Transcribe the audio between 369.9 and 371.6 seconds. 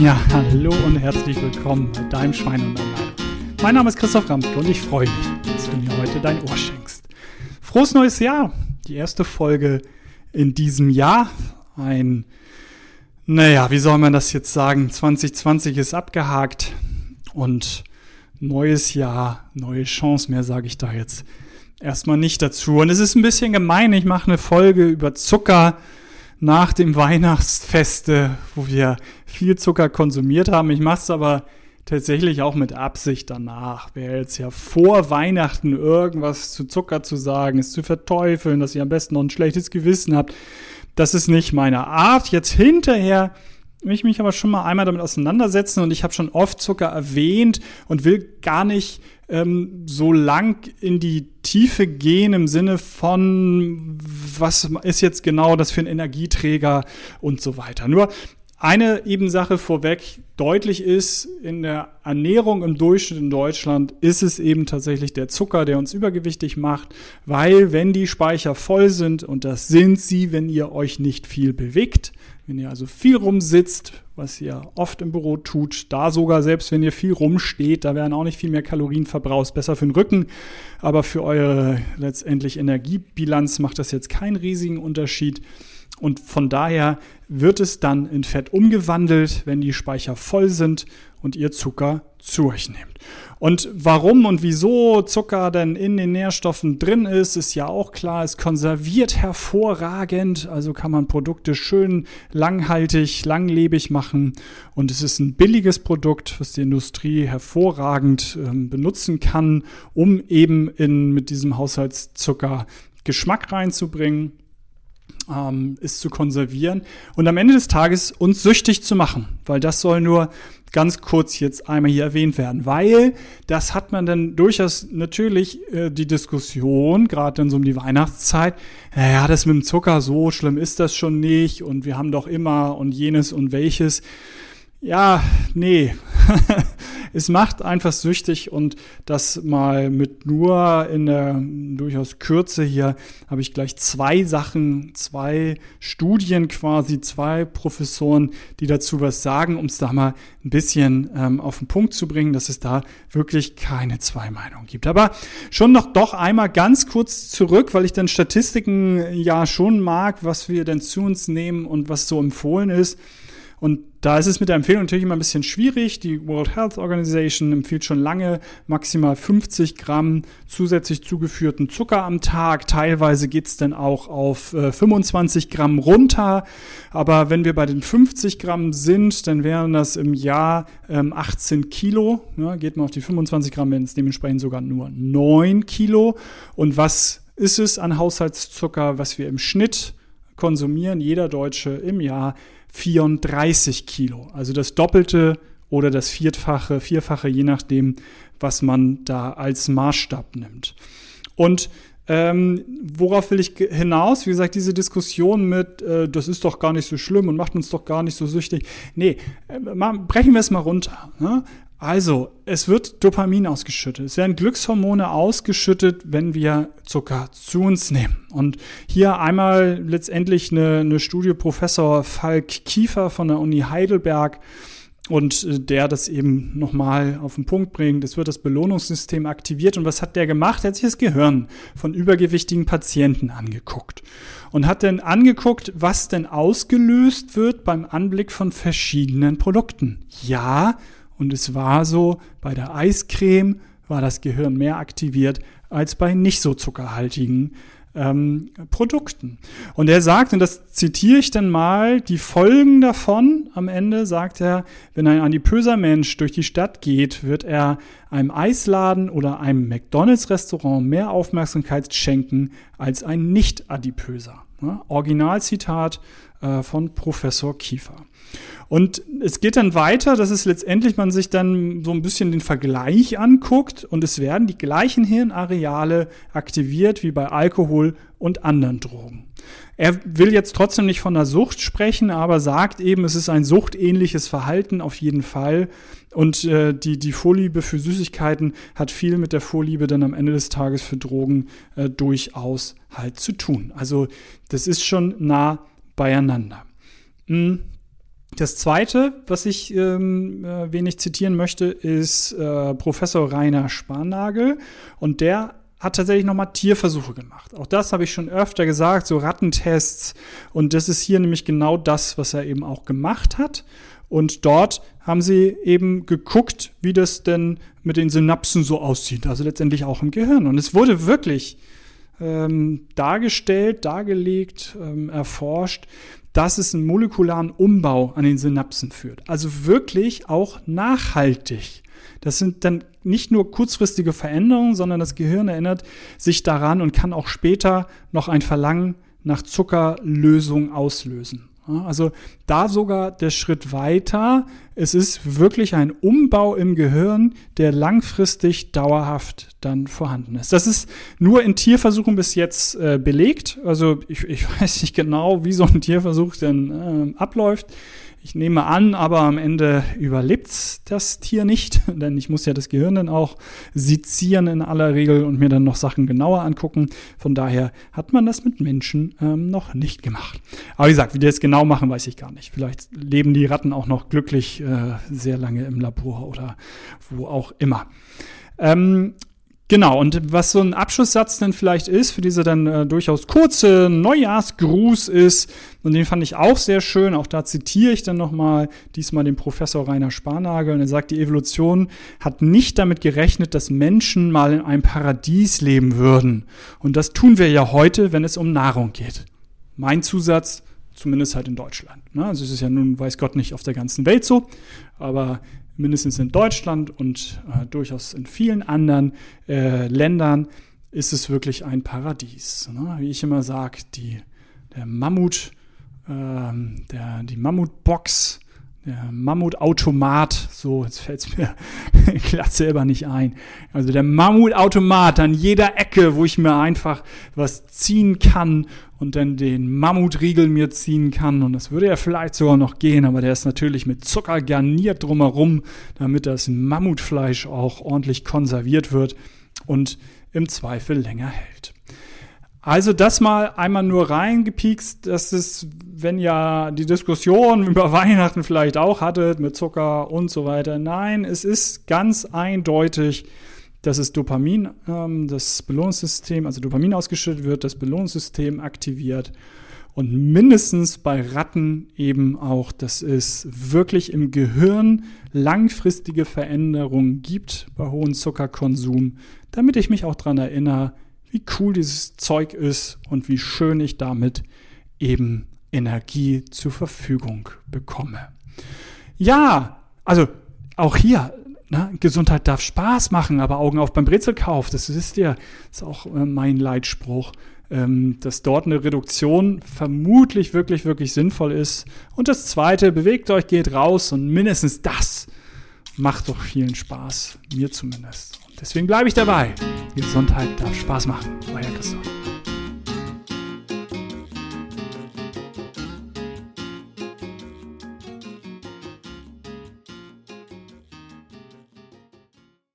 gemacht. Aber wie gesagt, wie die das